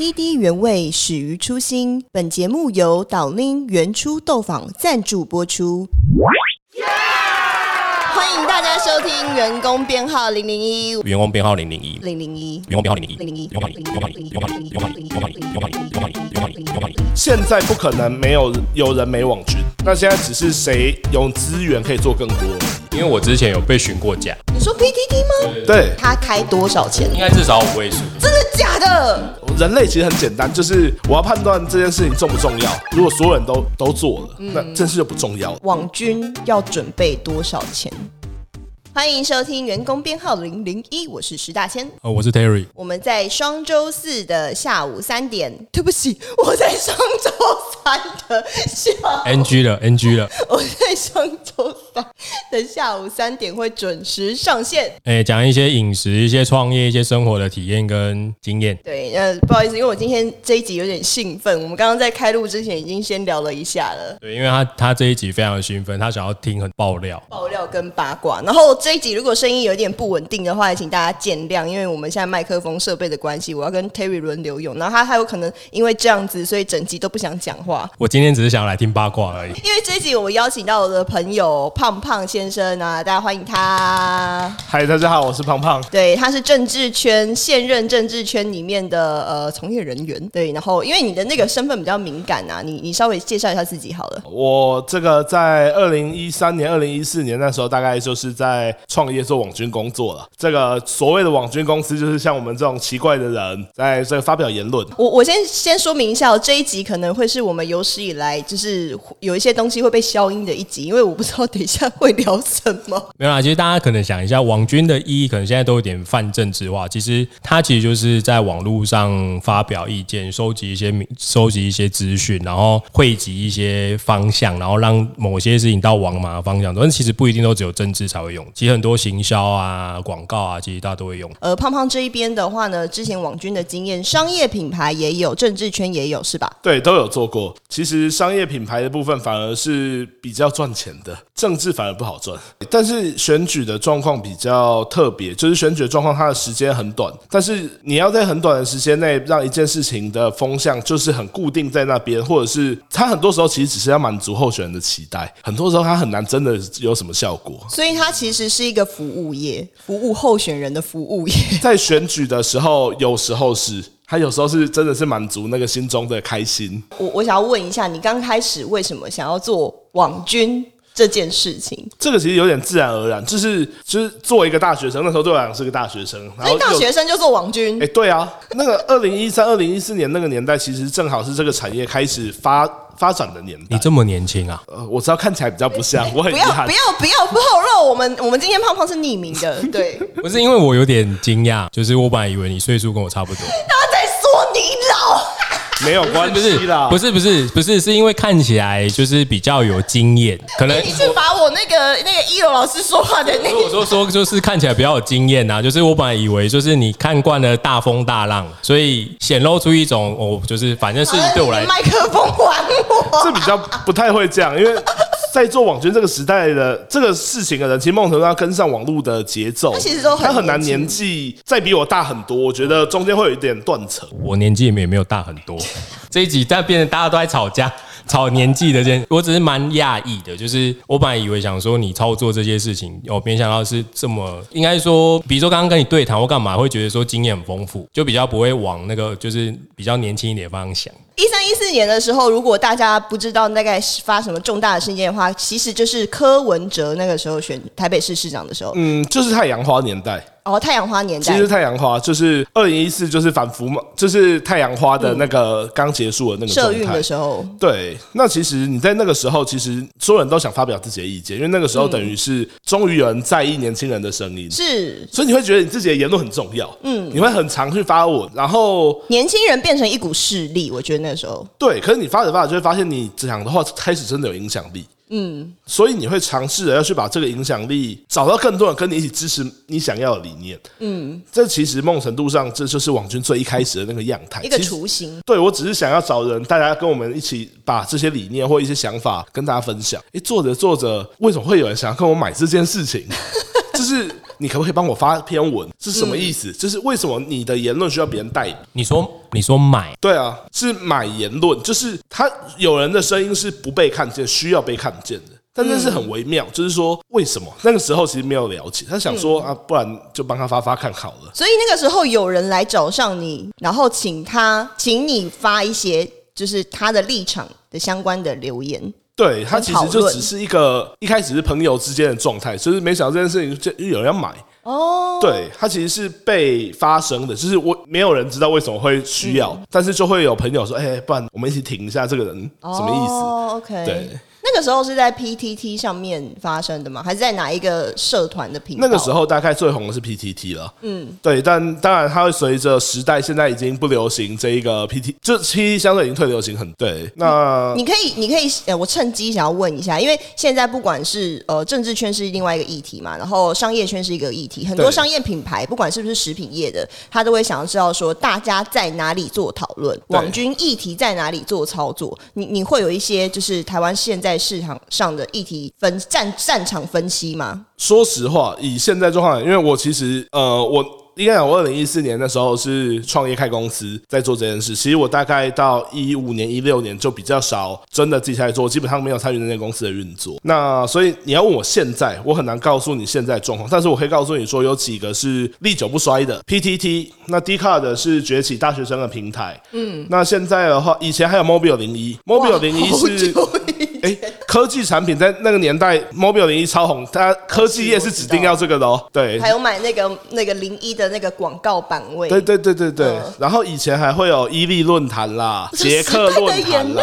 [0.00, 5.86] 滴滴原味始于初心，本节目由岛拎原初豆坊赞助播出。
[8.14, 10.98] 欢迎大家收听员工编号零零一。
[11.00, 11.98] 员工编号零零一。
[12.00, 12.62] 零零一。
[12.68, 13.16] 员工编号零零一。
[13.18, 13.48] 零零一。
[13.48, 13.84] 零零一。
[13.84, 14.30] 零零一。
[14.30, 14.70] 零零一。
[14.70, 14.70] 零零一。
[14.70, 15.10] 零零一。
[15.10, 16.70] 零零一。
[16.70, 16.96] 零零一。
[17.14, 22.38] 现在不可能没有有人没网军，那现在只是谁有资源可以做更多。
[22.92, 24.34] 因为我之前有被询过价。
[24.54, 25.54] 你说 PTT 吗？
[25.66, 25.92] 对。
[25.98, 27.12] 他开多少钱？
[27.12, 27.98] 应该至少五位数。
[28.18, 29.38] 真的假的？
[29.58, 32.70] 人类其实很简单，就是我要判断这件事情重不重要。
[32.92, 35.58] 如果所有人都都做了，那这事就不重要了。
[35.62, 37.92] 网军要准备多少钱？
[38.92, 41.86] 欢迎收听员工编号零零一，我是石大千。
[42.02, 47.30] 哦，我是 Terry，我们在双周四的下午三点，对不起，我在双周
[47.84, 50.28] 三的下午 NG 了，NG 了。
[50.48, 52.04] 我在双周三
[52.50, 54.92] 的下午三点会准时上线。
[55.04, 58.78] 哎，讲一些饮食、一些创业、一些生活的体验跟经验。
[58.84, 64.16] 对，呃，不好意思，因为我今天这一集有点兴奋，我们刚刚在开录之前已经先聊了一下了。
[64.20, 67.22] 对，因为他他这一集非常的兴奋，他想要听很爆料。
[67.28, 77.88] 爆料跟八卦，然后这一集如果声音有点不稳定的话，也请大家见谅，因为我们现在麦克风设备的关系，我要跟 Terry 轮流用，然后他还有可能因为这样子，所以整集都不想讲话。
[77.98, 79.50] 我今天只是想来听八卦而已。
[79.50, 84.54] 因为这一集我们邀请到我的朋友胖胖胖先生啊，大家欢迎他。
[84.64, 85.82] 嗨，大家好，我是胖胖。
[85.90, 90.28] 对，他是政治圈现任政治圈里面的呃从业人员。
[90.28, 94.22] 对，然后因为你的那个身份比较敏感啊，你你稍微介绍一下自己好了。
[94.30, 100.24] 我这个在二零一三年、二零一四年那时候，大概就是在创业做网军工作了。
[100.36, 104.86] 这个所谓的网军公司，就是像我们这种奇怪的人，在这个发表言论。
[104.96, 113.10] 我我先先说明一下、哦，这一集可能会是我们有史以来就是有一些东西会被消音的一集，因为我不知道等一下会聊什么。
[113.16, 116.88] 没有啦，其实大家可能想一下，网军的意义可能现在都有点泛政治化。
[116.88, 126.80] 其实他其实就是在网络上发表意见，收集一些民收集一些资讯，然后汇集一些方向，然后让某些事情到网马的方向走。
[126.80, 131.30] 但其实不一定都只有政治才会用，其实很多行销啊、广告啊，其实大家都会用。
[131.40, 136.50] 呃，胖胖这一边的话呢，之前网军的经验，商业品牌也有，政治圈也有，是吧？
[136.62, 137.54] 对，都有做过。
[137.68, 142.34] 其实商业品牌的部分反而是比较赚钱的，政治反而不好赚。
[142.70, 157.60] 但是选举的状况比较特别，就是选举的状况它的时间很短，但是你要在很短的时间内让一件事情的风向就是很固定在那边，或者是它很多时候其实只是要满足候选人的期待，很多时候它很难真的有什么效果。
[157.68, 161.34] 所以它其实是一个服务业，服务候选人的服务业。
[161.60, 163.84] 在选举的时候，有时候是。
[164.10, 166.82] 他有时候是真的是满足那个心中的开心。
[166.98, 170.66] 我我想要问一下，你刚开始为什么想要做网军
[171.00, 171.88] 这件事情？
[171.98, 182.68] 这个其实有点自然而然，就是就是作为一个大学生，那时候对我来讲是个大学生，然所以大后有学生就做王军哎、，对啊，那个二零一三、二零一四年那个年代，其实正好是这个产业开始发
[182.98, 183.66] 发展的年代。
[183.70, 184.62] 你这么年轻啊？
[184.66, 187.06] 呃，我知道看起来比较不像，我很遗憾不要不。
[187.06, 193.42] 要不要透露，我们我们今天胖胖是匿名的，对，不是因为我有点惊讶，就是我本来以为你岁数跟我差不多。
[195.84, 213.24] 没有关系啦，不是不是不是，是因为看起来就是比较有经验，可能你去把我那个那个一楼老师说话的那个我，说说就是看起来比较有经验呐、就是我本来以为就是你看惯了大风大浪，所以显露出一种哦，就是反正是对我来你麦克风还我。
[213.24, 214.74] 这比较不太会这样，因为
[215.32, 224.08] 在做网军这个时代的这个事情的人，其实梦程度要跟上网络的节奏，他其实都很他很难年纪再比我大很多，我觉得中间会有一点断层。
[224.22, 225.58] 我年纪也没有没有大很多。
[226.10, 227.72] 这一集但变成大家都在吵架。
[228.08, 240.92] 吵年纪的这件，我只是蛮讶异的，就是我本来以为想说你操作这些事情，我没想到是这么，应该说，比如说刚刚跟你对谈或干嘛，会觉得说经验很丰富，就比较不会往那个就是比较年轻一点的方向想。
[241.20, 250.24] 一三一四年的时候，如果大家不知道大概发什么重大的事件的话，其实就是柯文哲那个时候选台北市市长的时候，嗯，就是太阳花年代。
[250.44, 251.32] 哦，太阳花年代。
[251.32, 257.02] 其实，太阳花就是二零一四，就是反服嘛，就是太阳花的那个刚结束的那个社运的。
[257.02, 265.08] 时候，对，那其实你在那个时候，其实所有人都想发表自己的意见，因为那个时候等于是终于有人在意年轻人的声音，是。
[265.10, 271.46] 所以你会觉得你自己的言论很重要，嗯，你会很常去发文，然后年轻人变成一股势力，我觉得那时候。
[271.58, 274.84] 对，可是你发着发着就会发现，你讲的话开始真的有影响力。
[275.10, 280.58] 嗯，所以你会尝试着要去把这个影响力找到更多人跟你一起支持你想要的理念。
[280.78, 285.20] 嗯，这其实某种程度上，这就是网军最一开始的那个样态，一个雏形。
[285.26, 290.00] 对，我只是想要找人，大家跟我们一起把这些理念或一些想法跟大家分享。
[290.12, 293.06] 诶，做着做着，为什么会有人想要跟我买这件事情？
[293.80, 295.66] 这就是你可不可以帮我发篇文？
[295.78, 296.52] 是什么意思？
[296.52, 298.54] 就是为什么你的言论需要别人代理？
[298.72, 305.32] 你说你说买，对啊，是买言论，就是他有人的声音是不被看见，需要被看见的。
[305.52, 311.30] 但那是很微妙，就是说为什么那个时候其实没有了解，他想说啊，不然就帮他发发看好了。
[311.34, 318.92] 所以那个时候有人来找上你，然后请他，请你发一些就是他的立场的相关的留言。
[319.20, 325.18] 对他其实就只是一个一开始是朋友之间的状态，就是没想到这件事情就有人要买哦。
[325.20, 334.08] 对他其实是被发生的，就是我没有人知道为什么会需要，但是就会有朋友说，哎，不然我们一起停一下这个人什么意思？OK，对。
[334.42, 337.02] 那个时候是在 PTT 上面发生的吗？
[337.02, 338.86] 还是在哪一个社团的频道？
[338.86, 340.72] 那个时候大概最红的是 PTT 了。
[340.80, 346.70] 嗯，对，但当然它会随着时代，现在已经不流行这一个 PT，就 PTT 相对已经退流行很。
[346.72, 362.18] 对，那你可以，你可以，呃，我趁机想要问一下，因为现在不管是呃政治圈是另外一个议题嘛，然后商业圈是一个议题，很多商业品牌，不管是不是食品业的，他都会想要知道说大家在哪里做讨论，网军议题在哪里做操作。
[362.34, 365.10] 你你会有一些就是台湾现在市场上。
[365.10, 367.66] 的议题分战战场分析吗？
[367.76, 370.84] 说实话，以现在状况，因为我其实呃我。
[371.16, 374.74] 应该讲，我二零一四年的时候是创业开公司，在做这件事。
[374.74, 380.38] 其实我大概到一五年、一六年就比较少真的自己在做，基本上没有参与那间公司的运作。
[380.44, 386.40] 那所以你要问我现在，我很难告诉你现在状况，但是我可以告诉你说，有几个是历久不衰的。
[386.46, 389.60] PTT，那 d c a r d 是崛起大学生的平台。
[389.72, 393.34] 嗯，那现在的话，以前还有 Mobile 零一，Mobile 零一是
[394.02, 394.16] 哎
[394.46, 399.06] 科技产品，在那个年代，Mobile 零一超红，它科技业是指定要这个的哦。
[399.12, 401.10] 对，还有买那个那个零一的。
[401.10, 407.02] 那个广告版位，对对对对对，然后以前还会有伊利论坛啦、杰克论坛啦，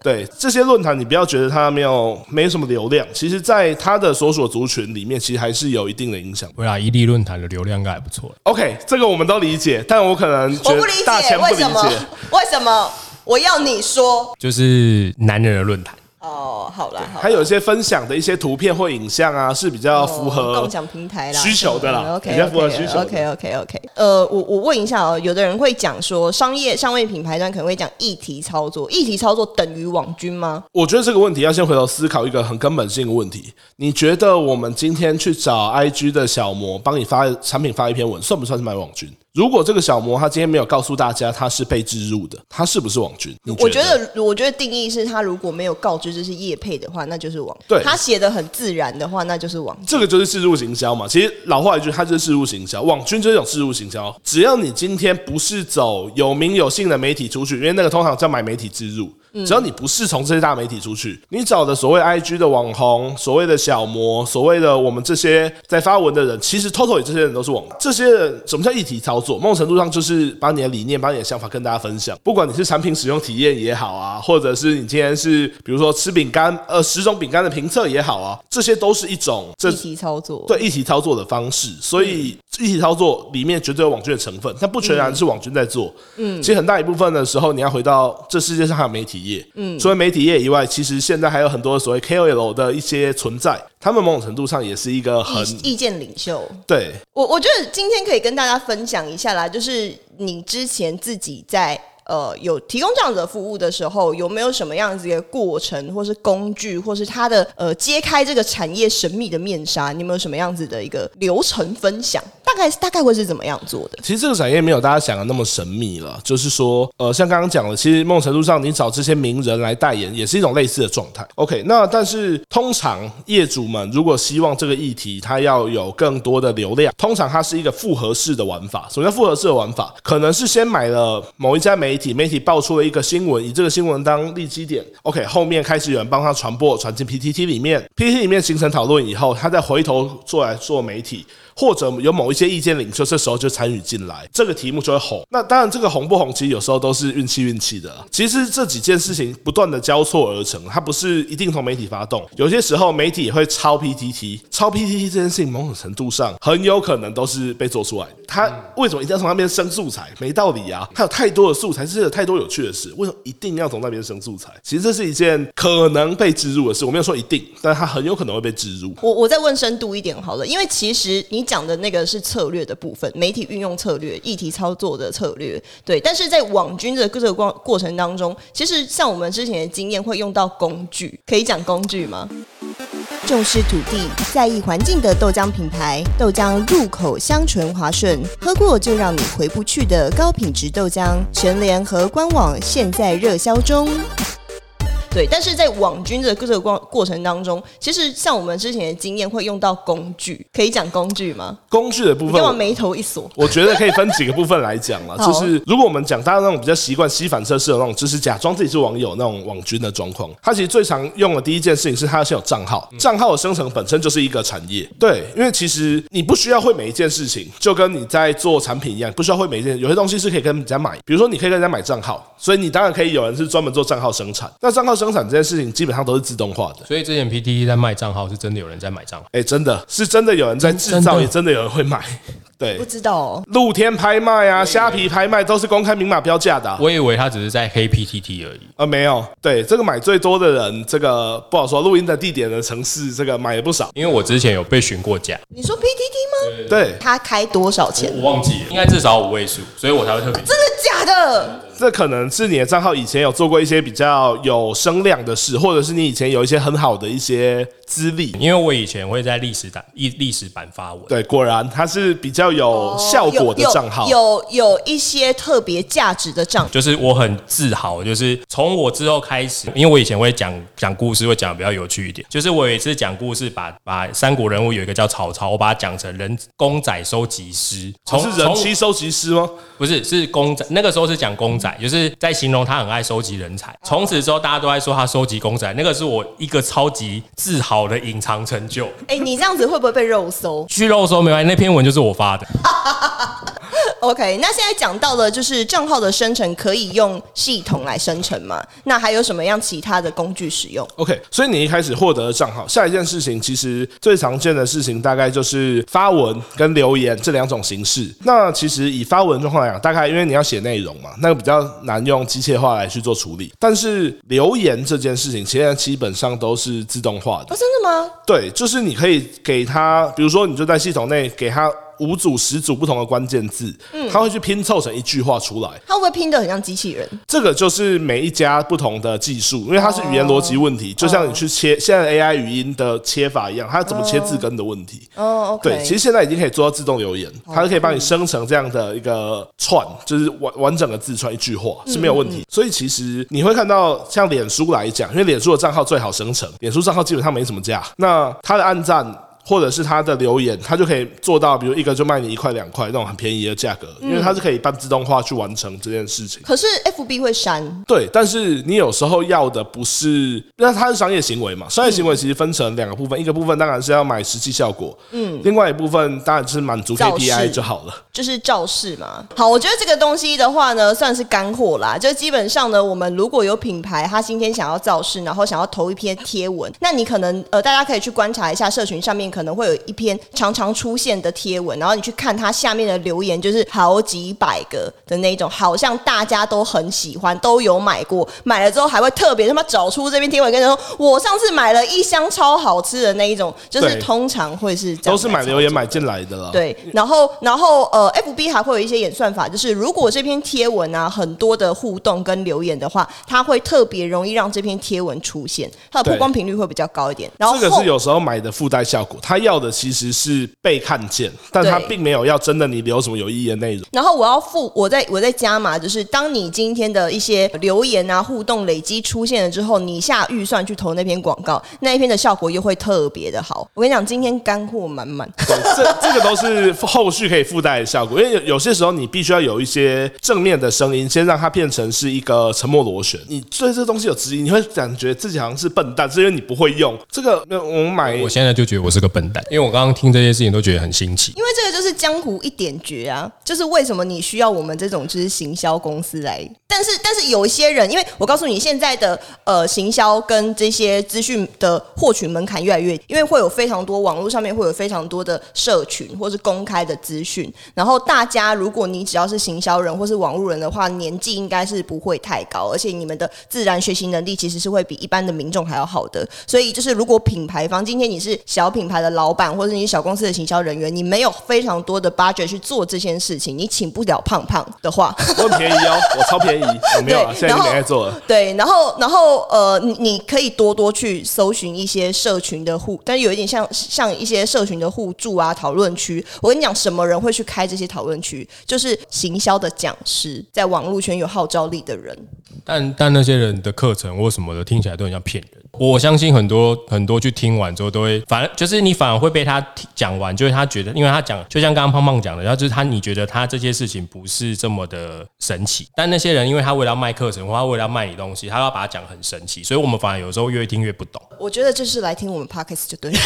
[0.00, 6.48] 对这些论坛，你不要觉得它没有没什么流量，其实，在它的所属族群里面，其实还是有一定的影响。
[6.56, 8.32] 对啊，伊利论坛的流量应该还不错。
[8.44, 11.82] OK，这个我们都理解，但我可能我不理解为什么？
[12.30, 12.88] 为什么
[13.24, 14.32] 我要你说？
[14.38, 15.96] 就是男人的论坛。
[16.26, 22.98] 哦，好啦，还有一些分享的一些图片或影像啊，是比较符合共享平台啦需求的啦，OK，比较符合需求。
[23.00, 30.64] OK OK OK，呃，我我问一下哦，有的人会讲说，商业商业品牌端可能会讲议题操作，议题操作等于网军吗？
[30.72, 39.08] 我觉得这个问题要先回头思考一个很根本性的问题，你觉得我们今天去找 IG 的小模帮你发产品发一篇文，算不算是买网军？
[39.36, 43.36] 如果这个小魔他今天没有告诉大家他是被植入的，他是不是网军？
[43.58, 47.54] 我觉得，我觉得定义是他如果没有告知这是叶配的话，那就是网。
[47.68, 49.76] 对，他写的很自然的话，那就是网。
[49.86, 51.06] 这个就是自入行销嘛。
[51.06, 52.80] 其实老话一句，它就是自入行销。
[52.80, 54.14] 网军就是一种自入行销。
[54.24, 59.10] 只要你今天不是走有名有姓的媒体出去，因为那个通常叫买媒体植入。
[59.44, 67.62] 只要你不是从这些大媒体出去，你找的所谓 IG 的网红、所谓的小模、所谓的我们这些在发文的人，其实 total 这些人都是网。
[67.78, 69.36] 这些人什么叫一体操作？
[69.36, 72.16] 某种程度上就是把你的理念、把你的想法跟大家分享。
[72.22, 80.44] 不管你是产品使用体验也好啊，或者是你今天是比如说吃饼干，呃，十种饼干的评测也好啊，这些都是一种一体操作。
[80.46, 85.92] 对一体操作的方式，所以一体操作里面绝对有网军的成分，但不全然是网军在做。
[86.16, 89.25] 嗯，其实很大一部分的时候，你要回到这世界上还有媒体。
[89.28, 96.42] 业，嗯，除了媒体业以外，其实现在还有很多所谓 KOL 的一些存在，他们某种程度上也是一个很意见领袖。
[96.66, 101.80] 对我，我觉得今天可以跟大家分享一下啦，就是你之前自己在。
[102.08, 109.90] 呃，有提供这样子的服务的时候，有没有什么样子的过程，或是工具，或是它的呃揭开这个产业神秘的面纱？
[109.90, 112.22] 你有没有什么样子的一个流程分享？
[112.56, 113.98] 大概大概会是怎么样做的？
[114.02, 121.26] 其实这个产业没有大家想的那么神秘了，就是说，呃，像刚刚讲的，其实某种程度上，你找这些名人来代言，也是一种类似的状态。
[121.34, 128.88] OK，那但是通常业主们如果希望这个议题它要有更多的流量，通常它是一个复合式的玩法。
[128.90, 129.94] 什么叫复合式的玩法？
[130.02, 141.24] 可能是先买了某一家媒媒体媒体爆出了一个新闻，以这个新闻当立基点，OK，后面开始有人帮他传播，传进 PTT 里面，PTT 里面形成讨论以后，他再回头做来做媒体。
[141.56, 145.26] 或者有某一些意见领袖，这时候就参与进来，这个题目就会红。
[145.30, 147.90] 那当然，这个红不红，其实有时候都是运气运气的。
[148.10, 152.22] 其实这几件事情不断的交错而成，它不是一定从媒体发动。
[152.36, 158.06] 有些时候媒体也会抄 PTT，抄 PTT 这件事情，某种程度上很有可能都是被做出来。
[158.28, 160.12] 他为什么一定要从那边生素材？
[160.18, 160.86] 没道理啊！
[160.94, 164.50] 他有太多的素材，是有太多有趣的事，为什么一定要从那边生素材？
[164.62, 166.84] 其实这是一件可能被植入的事。
[166.84, 168.94] 我没有说一定，但它很有可能会被植入。
[169.00, 171.45] 我我再问深度一点好了，因为其实你。
[171.46, 176.00] 讲的那个是策略的部分，媒体运用策略、议题操作的策略，对。
[176.00, 182.28] 但是在网军的这个过过程当中，其实像我们之前的经验，会用到工具，可以讲工具吗？
[183.26, 191.16] 重视土地、在意环境的豆浆品牌，豆浆入口香醇滑顺，喝过就让你回不去的高品质豆浆。
[191.32, 193.88] 全联和官网现在热销中。
[195.16, 201.56] 对，但是在网军的这个过过程当中，其实像我们之前的经验会用到工具，可以讲工具吗？
[201.70, 203.30] 工具的部分，我眉头一锁。
[203.34, 214.86] 我觉得可以分几个部分来讲了， 就是如果我们讲大家那种比较习惯吸反射式的那种，就是假装自己是网友那种网军的状况，他其实最常用的第一件事情是他要先有账号，账号的生成本身就是一个产业。
[214.98, 232.02] 对，因为其实你不需要会每一件事情，就跟你在做产品一样，不需要会每一件，有些东西是可以跟人家买，比如说你可以跟人家买账号，所以你当然可以有人是专门做账号生产，那账号生产这件事情基本上都是自动化的，所以之前 PTT 在卖账号，是真的有人在买账号，哎，真的是真的有人在制造，也真的有人会买。
[232.58, 233.42] 对，不知道哦。
[233.48, 236.74] 露天拍卖啊，虾皮拍卖都是公开明码标价的。
[236.80, 238.60] 我以为他只是在黑 PTT 而已。
[238.76, 239.22] 呃，没有。
[239.42, 241.82] 对，这个买最多的人，这个不好说。
[241.82, 243.90] 录音的地点的城市，这个买了不少。
[243.92, 245.38] 因为我之前有被询过价。
[245.54, 246.66] 你说 PTT 吗？
[246.70, 246.94] 对。
[246.98, 248.10] 他开多少钱？
[248.16, 250.42] 我忘记了，应该至少五位数，所以我才会特别。
[250.42, 251.60] 真的假的？
[251.78, 258.34] 这可能是你的账号以前有做过一些比较有声量的事，或者是你以前有一些很好的一些资历。
[258.38, 261.02] 因为我以前会在历史版、历历史版发文。
[261.08, 266.68] 对，果然它是比较有效果的账号，有有一些特别价值的账。
[266.70, 272.26] 就是我很自豪，就是从我之后开始，因为我以前会讲讲故事，会讲的比较有趣一点。
[272.30, 279.48] 就是我有一次讲故事，把把三国人物有一个叫曹操，我把它讲成人公仔收集师，从是人妻收集师吗？
[279.76, 280.64] 不是，是公仔。
[280.70, 281.65] 那个时候是讲公仔。
[281.80, 288.88] 就是在形容他很爱收集人才，从此之后大家都在说他收集公仔，那个是我一个超级自豪的隐藏成就。
[289.08, 290.66] 哎，你这样子会不会被肉搜？
[290.70, 292.46] 去肉搜没关系，那篇文就是我发的。
[294.00, 298.62] OK，那现在讲到了，就是账号的生成可以用系统来生成吗？
[298.84, 308.08] 那还有什么样其他的工具使用？OK，所以你一开始获得了账号，下一件事情其实最常见的事情大概就是发文跟留言这两种形式。
[308.20, 313.52] 那其实以发文状况来讲，大概因为你要写内容嘛，那个比较难用机械化来去做处理。
[313.58, 317.56] 但是留言这件事情，现在基本上都是自动化的。
[317.56, 318.10] 真的吗？
[318.26, 321.70] 对，就是你可以给他，比如说你就在系统内给他。
[321.98, 325.70] 五组、十组不同的关键字，嗯，他会去拼凑成一句话出来。
[325.86, 327.08] 他会不会拼的很像机器人？
[327.26, 335.08] 这个就是每一家不同的技术，因为它是语言逻辑问题，就像你去切现在 AI 语音的切法一样，它怎么切字根的问题。
[335.14, 342.44] 哦，对，其实现在已经可以做到自动留言，它是可以帮你生成这样的一个串，就是完完整的字串一句话是没有问题。
[342.48, 349.06] 所以其实你会看到，像脸书来讲，因为脸书的账号最好生成，脸书账号基本上没什么价，那它的暗赞。
[349.48, 356.42] 或者是他的留言，他就可以做到，比如一个就卖你一块两块那种很便宜的价格，因为它是可以半自动化去完成这件事情。
[356.42, 361.68] 可是 FB 会删，对，但是你有时候要的不是，那它是商业行为嘛？
[361.68, 369.24] 商业行为其实分成两个部分，一个部分当然是要买实际效果，嗯，另外一部分当然是满足 KPI 就好了，就是造势嘛。
[369.36, 371.96] 好，我觉得这个东西的话呢，算是干货啦。
[371.96, 379.30] 就基本上呢，我们如果有品牌，他今天想要造势，然后想要投一篇贴文，那你可能呃，大家可以去观察一下社群上面。
[379.36, 396.50] 可能会有一篇常常出现的贴文，然后你去看它下面的留言，就是好几百个的那种，好像大家都很喜欢，都有买过，买了之后还会特别他妈找出这篇贴文，跟人说我上次买了一箱超好吃的那一种，就是通常会是都是买留言买进来的了。
[396.50, 407.30] 对，然后然后呃，FB 还会有一些演算法，就是如果这篇贴文啊很多的互动跟留言的话，它会特别容易让这篇贴文出现，它的曝光频率会比较高一点。
[407.36, 409.20] 然后这个是有时候买的附带效果。
[409.26, 413.84] 他要的其实是被看见，但他并没有要真的你留什么有意义的内容。
[413.90, 423.68] 然后我要付，我在我在加码，就是当你今天的一些留言啊、互动累积出现了之后，你下预算去投那篇广告，那一篇的效果又会特别的好。
[423.74, 425.28] 我跟你讲，今天干货满满。
[425.76, 433.18] 这这个都是后续可以附带的效果，因为有有些时候你必须要有一些正面的声音，先让它变成是一个沉默螺旋。
[433.26, 437.42] 你对这东西有质疑，你会感觉自己好像是笨蛋，是因为你不会用这个。
[437.48, 439.10] 那我们买，我现在就觉得我是个。
[439.16, 441.32] 笨蛋，因为我刚刚听这些事情都觉得很新奇。
[441.36, 446.46] 因为这个就是江湖一点绝啊，就是为什么你需要我们这种就是行销公司来？
[446.66, 466.28] 但是但是有一些人，因为我告诉你，现在的呃行销跟这些资讯的获取门槛越来越，因为会有非常多网络上面会有非常多的社群或是公开的资讯，然后大家如果你只要是行销人或是网络人的话，年纪应该是不会太高，而且你们的自然学习能力其实是会比一般的民众还要好的。
[466.46, 469.05] 所以就是如果品牌方今天你是小品牌的。
[469.10, 476.64] 老板或者你小公司的行销人员，你没有非常多的 budget 去做这件事情，你请不了胖胖的话，我很便宜哦，我超便宜，
[476.96, 478.20] 我没有啊，现在已经没在做了。
[478.26, 486.24] 对，然后然后呃，你你可以多多去搜寻一些社群的互，但有一点像像一些社群的互助啊、讨论区。
[486.40, 488.48] 我跟你讲，什么人会去开这些讨论区？
[488.66, 492.16] 就是行销的讲师，在网络圈有号召力的人。
[492.64, 495.55] 但但那些人的课程或什么的，听起来都很像骗人。
[495.78, 499.64] 我相信很多很多去听完之后，都会反而就是你反而会被他
[499.94, 511.20] 讲完，就是他觉得，因为他讲就像刚刚胖胖讲的，然后就是他你觉得他这些事情不是这么的神奇，但那些人因为他为了要卖课程，或他为了要卖你东西，他要把它讲很神奇，所以我们反而有时候越听越不懂。
[511.38, 513.18] 我觉得就是来听我们 podcast 就对了。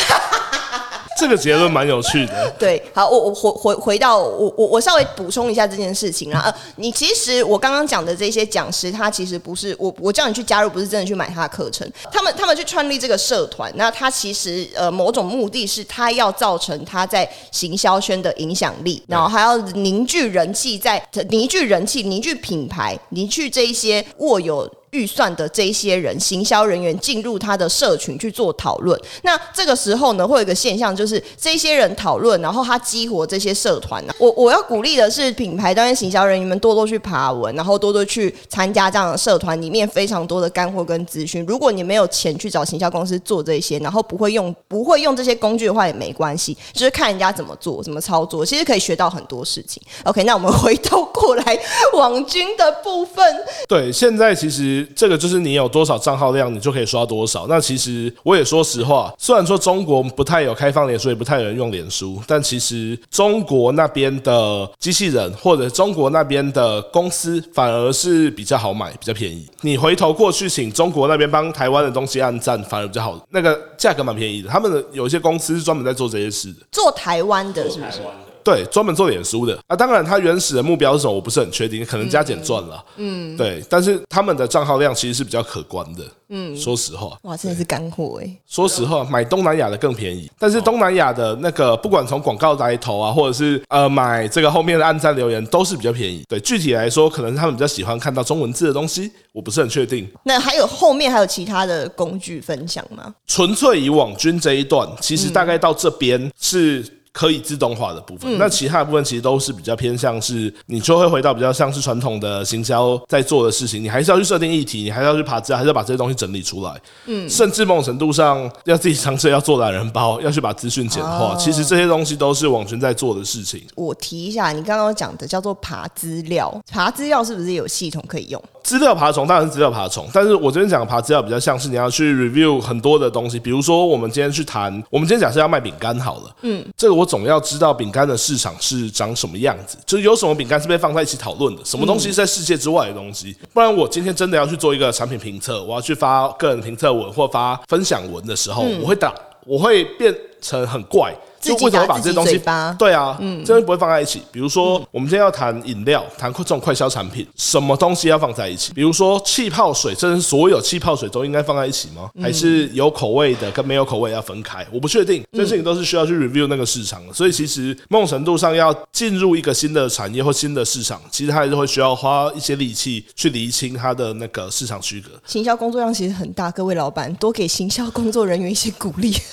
[1.21, 2.51] 这个结论蛮有趣的。
[2.59, 6.41] 对，好，我我回回回到我我我稍微补充一下这件事情啊。
[6.47, 11.87] 呃，你其实我刚刚讲的这些讲师，他其实不是我我叫你去加入，不是真的去买他的课程。
[12.11, 24.67] 他们他们去创立这个社团，那他其实呃某种目的是他要造成他在行销圈的影响力，然后还要凝聚人气，在凝聚人气、凝聚品牌、凝聚这一些握有。
[24.91, 29.01] 预算的这一些人，行销人员进入他的社群去做讨论。
[29.23, 34.15] 那这个时候呢，会有一个现象，就是这些人讨论，然后他激活这些社团呢。
[34.19, 41.45] 我我要鼓励的是，品牌端行销人员们多多去爬文，然后多多去参加这样的社团，里面非常多的干货跟资讯。
[41.47, 49.81] 如果你没有钱去找行销公司做这些，然后不会用不会用这些工具的话，也没关系，就是看人家怎么做，怎么操作，其实可以学到很多事情。
[50.05, 51.59] OK，那我们回头过来
[51.95, 53.25] 网军的部分。
[53.69, 54.80] 对，现在其实。
[54.95, 57.47] 这个就是你有多少账号量，你就可以刷多少。
[57.49, 69.47] 那其实我也说实话，虽然说中国不太有开放脸书，也不太有人用脸书，但其实中国那边的机器人或者中国那边的公司反而是比较好买，比较便宜。
[69.63, 74.49] 你回头过去请中国那边帮台湾的东西按赞，反而比较好，那个价格蛮便宜的。
[74.49, 78.01] 他们的有一些公司是专门在做这些事的，做台湾的是不是？
[78.43, 82.85] 对，专门做脸书的啊，当然他原始的目标是什么，我不是很确定，可能加减赚了。
[82.97, 86.05] 嗯，对，但是他们的账号量其实是比较可观的。
[86.33, 88.37] 嗯，说实话，哇，真的是干货哎。
[88.47, 96.23] 说实话，买东南亚的更便宜，但是东南亚的那个不管从广告来投啊，或者是呃买这个后面的按赞留言都是比较便宜。
[96.29, 100.09] 对，具体来说，可能他们比较喜欢看到中文字的东西，我不是很确定。
[100.23, 103.13] 那还有后面还有其他的工具分享吗？
[103.27, 107.00] 纯粹以网军这一段，其实大概到这边是。
[107.13, 123.63] 可以自动化的部分，那其他的部分其实都是比较偏向是，你就会回到比较像是传统的行销在做的事情，你还是要去设定议题，你还是要去爬资料，还是要把这些东西整理出来，嗯，甚至某种程度上要自己尝试要做懒人包，要去把资讯简化，其实这些东西都是网群在做的事情。
[123.75, 128.43] 我提一下，你刚刚讲的叫做爬资料，爬资料是不是有系统可以用？
[128.71, 149.13] 资料爬虫当然是资料爬虫，但是我这边讲的爬资料比较像是你要去 review 很多的东西，比如说我们今天去谈，我们今天假设要卖饼干好了，嗯，这个我总要知道饼干的市场是长什么样子，就是有什么饼干是被放在一起讨论的，什么东西是在世界之外的东西，不然我今天真的要去做一个产品评测，我要去发个人评测文或发分享文的时候，我会打，
[149.45, 151.13] 我会变成很怪。
[151.41, 152.41] 就为什么把这些东西？
[152.79, 154.23] 对啊，嗯，这些不会放在一起。
[154.31, 158.73] 比如说，我们今天要谈饮料，谈这种快消产品，什么东西要放在一起？
[158.75, 162.11] 比如说气泡水，这是所有气泡水都应该放在一起吗？
[162.21, 164.67] 还是有口味的跟没有口味要分开？
[164.73, 167.13] 我不确定，这些事情都是需要去 review 那个市场的。
[167.13, 175.11] 所以其实某种程度上要进入一个新的产业或新的市场，其实还是会需要花一些力气去厘清它的那个市场区隔。
[175.27, 179.15] 行销工作量其实很大，各位老板多给行销工作人员一些鼓励。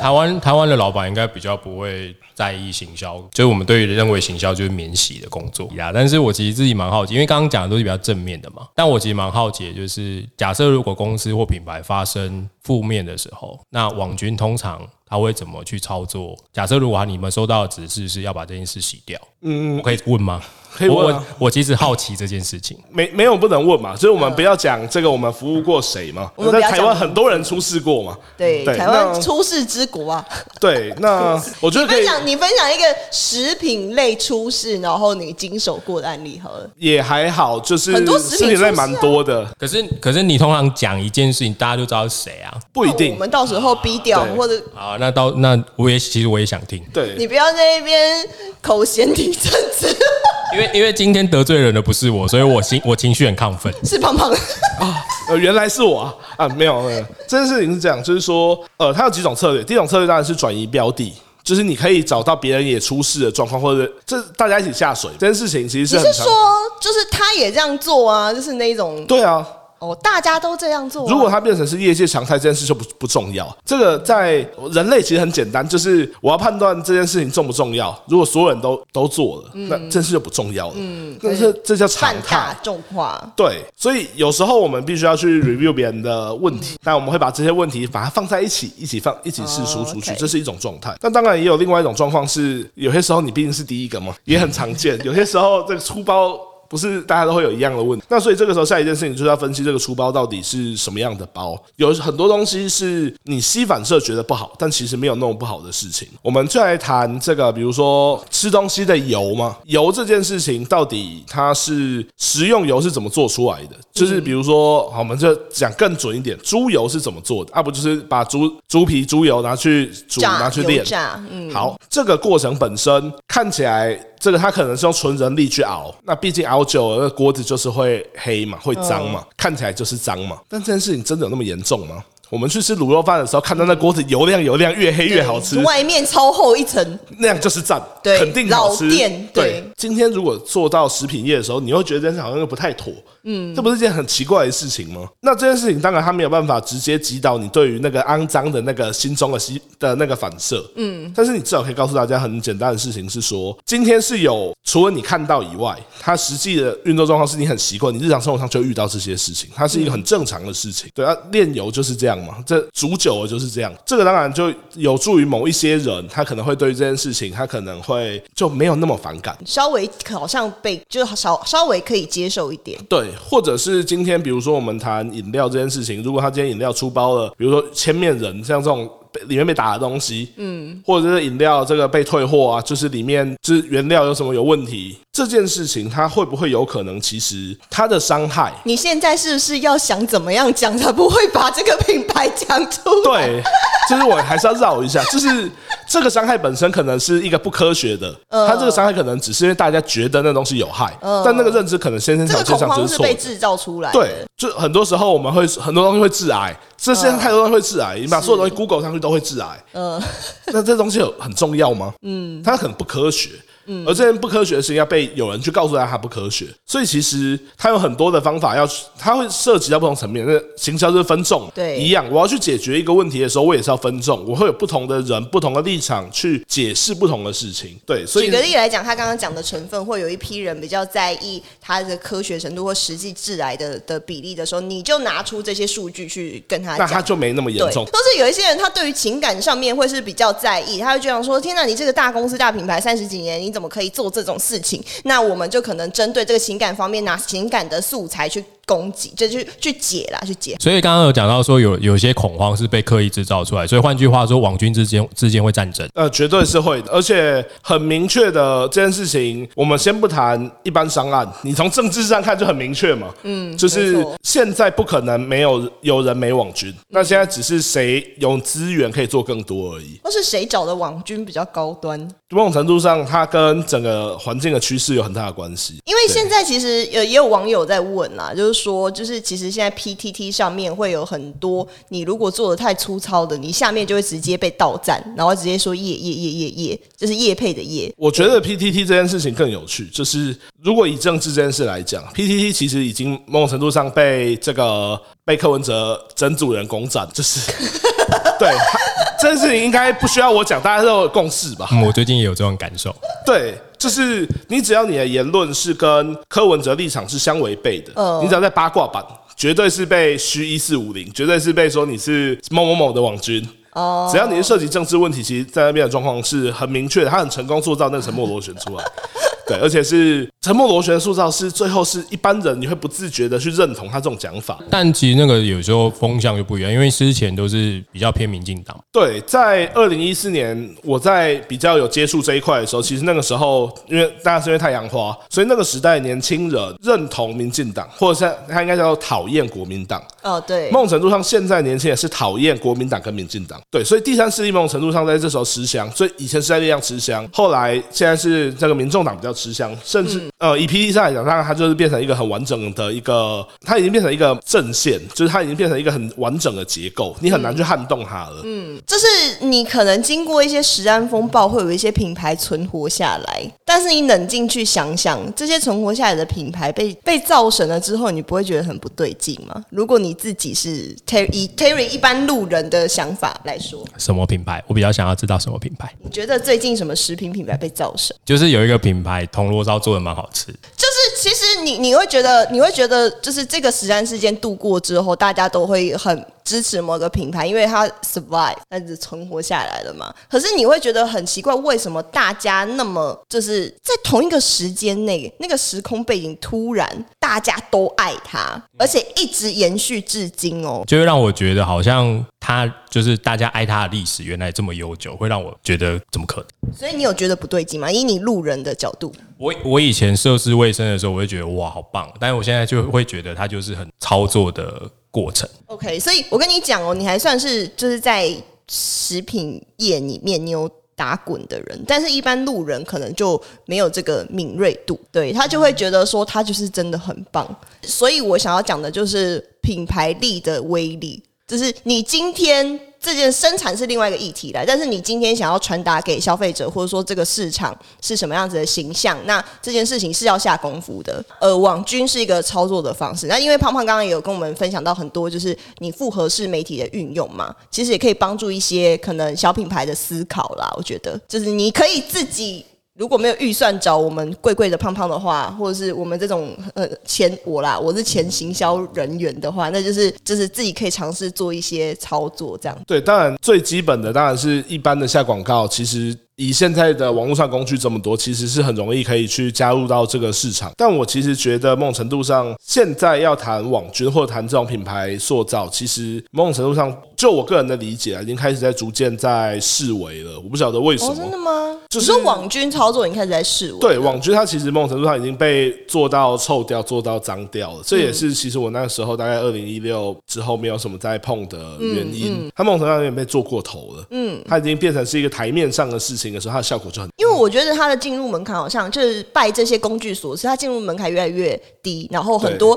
[0.00, 5.92] 台湾台湾的老板应该比较不会在意行销，就是我们对于认为行销就是免洗的工作呀。
[5.94, 8.66] 但是我其实自己蛮好奇，因为刚刚讲的都是比较正面的嘛。
[8.74, 16.36] 但我其实蛮好奇，就是假设如果公司或品牌发生负面的时候，那网军通常他会怎么去操作？
[16.52, 20.42] 假设如果你们收到的指示是要把这件事洗掉，嗯，我可以问吗？
[20.74, 26.32] 可以问，我其实好奇这件事情，没没有不能问嘛，所以我们不要讲这个，我们服务过谁嘛？
[26.34, 28.16] 我们在台湾很多人出事过嘛？
[28.38, 30.26] 对，台湾出事之国啊。
[30.58, 36.66] 对，那我觉得可以你分享一个食品类出事，然后你经手过的案例好了。
[36.78, 39.46] 也还好，就是很多食品类蛮多的。
[39.58, 42.56] 可是可是你通常讲一件事情，大家就知道是谁啊？
[42.72, 43.12] 不一定。
[43.12, 46.82] 我们到时候逼掉或者好，那到那我也其实我也想听。
[46.90, 48.26] 对，你不要在那边
[48.62, 49.94] 口嫌体正直。
[50.54, 53.70] 因为因为今天得罪人的不是我，所以我心 我情绪很亢奋。
[53.84, 54.30] 是胖胖
[54.80, 59.62] 啊，呃，原来是我啊，啊，没有，没有，这件事情是这样，就是说，呃，它有几种策略。
[59.62, 65.10] 第一种策略当然是转移标的，就是你可以找到别人也出事的状况，或者这大家一起下水。
[65.18, 66.32] 这件事情其实是你是说，
[66.80, 69.46] 就是他也这样做啊，就是那种对啊。
[69.82, 73.44] 哦，大家都这样做啊、如果它变成是业界常态，这件事就不不重要。
[73.64, 74.34] 这个在
[74.70, 77.92] 人类其实很简单，就是我要判断这件事情重不重要。
[78.06, 80.74] 如果所有人都都做了，那这件事就不重要了。
[80.76, 82.56] 嗯，但是这叫常态。
[82.62, 90.94] 重化，对，所以有时候我们必须要去 review 别人的问题，但我们会把这些问题把它放在一起，一起放，一起试出出去，这是一种状态。
[91.00, 94.96] 但当然也有另外一种状况是，有些时候你毕竟是第一个嘛，也很常见。
[95.04, 96.38] 有些时候这个出包。
[96.72, 101.54] 不是大家都会有一样的问题，那所以这个时候下一件事情就是要分析这个出包到底是什么样的包。
[101.76, 106.08] 有很多东西是你吸反射觉得不好，但其实没有那么不好的事情。
[106.22, 113.76] 我们就来谈这个，比如说吃东西的油嘛，油这件事情到底它是食用油是怎么做出来的？
[113.92, 117.52] 就是比如说，好，我们就讲更准一点，猪油是怎么做的？
[117.52, 120.82] 啊，不就是把猪猪皮、猪油拿去煮、拿去炼
[121.30, 130.38] 嗯，好，这个过程本身看起来，这个它可能是用纯人力去熬，那毕竟熬久了，那锅子就是会黑嘛，会脏嘛，看起来就是脏嘛。
[130.48, 132.04] 但这件事情真的有那么严重吗？
[132.30, 138.84] 我们去吃卤肉饭的时候，看到那锅子油亮油亮，越黑越好吃，外面超厚一层，那样就是赞，对肯定好吃。
[138.84, 142.90] 老店对今天如果做到食品业的时候，你会觉得这件事好像又不太妥，
[143.24, 145.08] 嗯，这不是件很奇怪的事情吗？
[145.20, 160.90] 那这件事情当然他没有办法直接击倒你对于那个肮脏的那个心中的心的那个反射，嗯，但是你至少可以告诉大家很简单的事情是说，今天是有除了你看到以外，它实际的运作状况是你很习惯，你日常生活上就会遇到这些事情，它是一个很正常的事情。
[160.94, 163.72] 对啊，炼油就是这样嘛，这煮久了就是这样。
[163.86, 169.36] 这个当然就有助于某一些人，他可能会对于这件事情，他可能会就没有那么反感。
[169.44, 188.52] 稍微好像被就稍稍微可以接受一点，对，或者是今天，比如说我们谈饮料这件事情，如果他今天饮料出包了，比如说千面人像这种被里面被打的东西，嗯，或者是饮料这个被退货啊，就是里面就是原料有什么有问题，这件事情它会不会有可能其实它的伤害？
[188.64, 193.26] 你现在是不是要想怎么样讲才不会把这个品牌讲出来？
[193.26, 193.42] 对，
[193.90, 195.50] 就是我还是要绕一下，就是
[195.86, 203.02] 这个伤害本身可能是一个不科学的，嗯它这个伤害可能只是因为大家觉得那东西有害，但那个认知可能先天条件上就是。
[203.02, 203.98] 被制造出来的。
[203.98, 209.64] 对，就很多时候我们会很多东西会致癌，这现在太多东西会致癌，你把所有东西 Google 上去都会致癌。
[209.72, 210.02] 嗯，
[210.46, 211.94] 那这东西有很重要吗？
[212.02, 213.30] 嗯，它很不科学。
[213.66, 220.26] 嗯，而这件不科学的事情要被有人去告诉大家它不科学，所以其实他有很多的方法要，他会涉及到不同层面。
[220.26, 222.06] 那行销就是分众，对一样。
[222.10, 227.78] 我要去解决一个问题的时候，我也是要分众，我会有不同的人、不同的立场去解释不同的事情。
[227.86, 236.78] 对，所以举个例来讲，他刚刚讲的成分，会有一批人比较在意他的科学程度或实际致癌的的比例的时候，你就拿出这些数据去跟他讲。
[236.78, 237.84] 那他就没那么严，重。
[237.86, 250.56] 都是有一些人，他对于情感上面会是比较在意，他会觉得说：“天哪，你这个大公司、大品牌三十几年，你怎么我们可以做这种事情？”那我们就可能针对这个情感方面，拿情感的素材去攻击，就去去解啦，去解。
[250.58, 255.86] 所以刚刚有讲到说有有些恐慌是被刻意制造出来，所以换句话说，网军之间之间会战争。
[255.94, 270.00] 呃，绝对是会的，而且很明确的这件事情，我们先不谈一般商案，你从政治上看就很明确嘛，嗯，就是现在不可能没有有人没网军，那现在只是谁有资源可以做更多而已。
[270.02, 272.00] 或是谁找的网军比较高端？
[272.30, 275.78] 某种程度上，它跟整个环境的趋势有很大的关系。
[275.84, 287.92] 因为现在其实有也有网友在问啦，就是说，就是其实现在 PTT 上面会有很多，你如果做的太粗糙的，你下面就会直接被倒赞，然后直接说叶叶叶叶叶，就是叶配的叶。
[287.96, 297.40] 我觉得 PTT 这件事情更有趣，就是如果以政治这件事来讲，PTT 其实已经某种程度上被这个被柯文哲整组人攻占，就是
[298.38, 298.78] 对他
[299.20, 301.68] 这件事情应该不需要我讲，大家都有共识吧？
[301.72, 302.94] 嗯，我最近也有这种感受。
[303.24, 309.04] 对，就是你只要你的言论是跟柯文哲立场是相违背的，嗯你只要在八卦版，
[309.36, 313.44] 绝对是被虚一四五零，绝对是被说你是某某某的网军。
[313.72, 318.84] 哦只要你是涉及政治问题，其实在那边的状况是很明确的，他很成功塑造那个沉默螺旋出来。
[319.46, 324.58] 对，而且是沉默螺旋塑造是最后是一般人你会不自觉的去认同他这种讲法。
[324.70, 340.02] 但其实那个有时候风向又不一样，因为之前都是比较偏民进党，对，在二零一四年，我在比较有接触这一块的时候，其实那个时候，因为大家是因为太阳花，所以那个时代年轻人认同民进党，或者是他应该叫做讨厌国民党。
[340.22, 343.60] 哦，对，某种程度上，现在年轻人是讨厌国民党跟民进党。
[343.70, 358.42] 对，所以第三势力某种程度上在这时候吃香，所以以前是在力量吃香，后来现在是这个民众党比较较吃香，甚至呃，以 P D 上来讲，它它就是变成一个很完整的一个，它已经变成一个阵线，就是它已经变成一个很完整的结构，你很难去撼动它了。
[358.44, 359.06] 嗯，就是
[359.46, 369.64] 你可能经过一些食安风暴，会有一些品牌存活下来，但是你冷静去想想，这些存活下来的品牌被被造神了之后，你不会觉得很不对劲吗？
[369.70, 374.62] 如果你自己是 Terry 以 Terry 一般路人的想法来说，什么品牌？
[374.66, 375.92] 我比较想要知道什么品牌。
[376.02, 378.14] 你觉得最近什么食品品牌被造神？
[378.24, 390.12] 就是有一个品牌铜锣烧做的蛮好吃，就是其实你你会觉得你会觉得，就是这个食安事件度过之后，大家都会很支持某个品牌，因为它 survive，但是存活下来了嘛。
[390.28, 400.82] 可是你会觉得很奇怪，为什么大家那么就是在同一个时间内，那个时空背景突然大家都爱它，而且一直延续至今哦。
[400.88, 406.74] 就会让我觉得好像它就是大家爱它的历史原来这么悠久，会让我觉得怎么可能？
[406.76, 407.88] 所以你有觉得不对劲吗？
[407.88, 415.48] 以你路人的角度，我我以前涉世未深的时候，我会觉得哇好棒，但是我现在就会觉得它就是很操作的过程。
[415.66, 418.32] OK，所以我跟你讲哦，你还算是就是在
[418.68, 427.44] 食品业里面你有打滚的人，但是一般路人可能就没有这个敏锐度，对他就会觉得说他就是真的很棒。
[427.82, 431.20] 所以我想要讲的就是品牌力的威力，
[431.52, 432.80] 就是你今天。
[433.04, 441.20] 这件生产是另外一个议题来，但是你今天想要传达给消费者，或者说这个市场是什么样子的形象，那这件事情是要下功夫的。
[441.40, 450.72] 呃，网军是一个操作的方式，那因为胖胖刚刚也有跟我们分享到很多，就是你复合式媒体的运用嘛，其实也可以帮助一些可能小品牌的思考啦。
[450.76, 452.64] 我觉得，就是你可以自己。
[452.98, 462.78] 如果没有预算找我们贵贵的胖胖的话，或者是我们这种呃前我啦，我是前行销人员的话，那就是就是自己可以尝试做一些操作，这样。
[462.86, 466.16] 对，当然最基本的当然是一般的下广告，其实。
[466.36, 470.72] 以现在的网络上工具这么多，其实是很容易可以去加入到这个市场。
[470.76, 476.90] 但我其实觉得某种程度上，现在要谈网军或者谈这种品牌塑造，其实某种程度上，
[477.22, 480.40] 就我个人的理解啊，已经开始在逐渐在示威了。
[480.40, 481.78] 我不晓得为什么，哦，真的吗？
[481.88, 483.78] 就是网军操作，已经开始在示威？
[483.78, 487.80] 对，网军他其实某种程度上已经被做到臭掉、做到脏掉了。
[487.86, 492.50] 这也是其实我那时候大概二零一六之后没有什么再碰的原因。
[492.56, 494.04] 他某种程度上有点被做过头了。
[494.10, 497.08] 嗯，他已经变成是一个台面上的事情的时候，它的效果就很。
[497.18, 502.76] 因为我觉得它的进入门槛好像就是拜这些工具所赐，它进入门槛越来越低，然后很多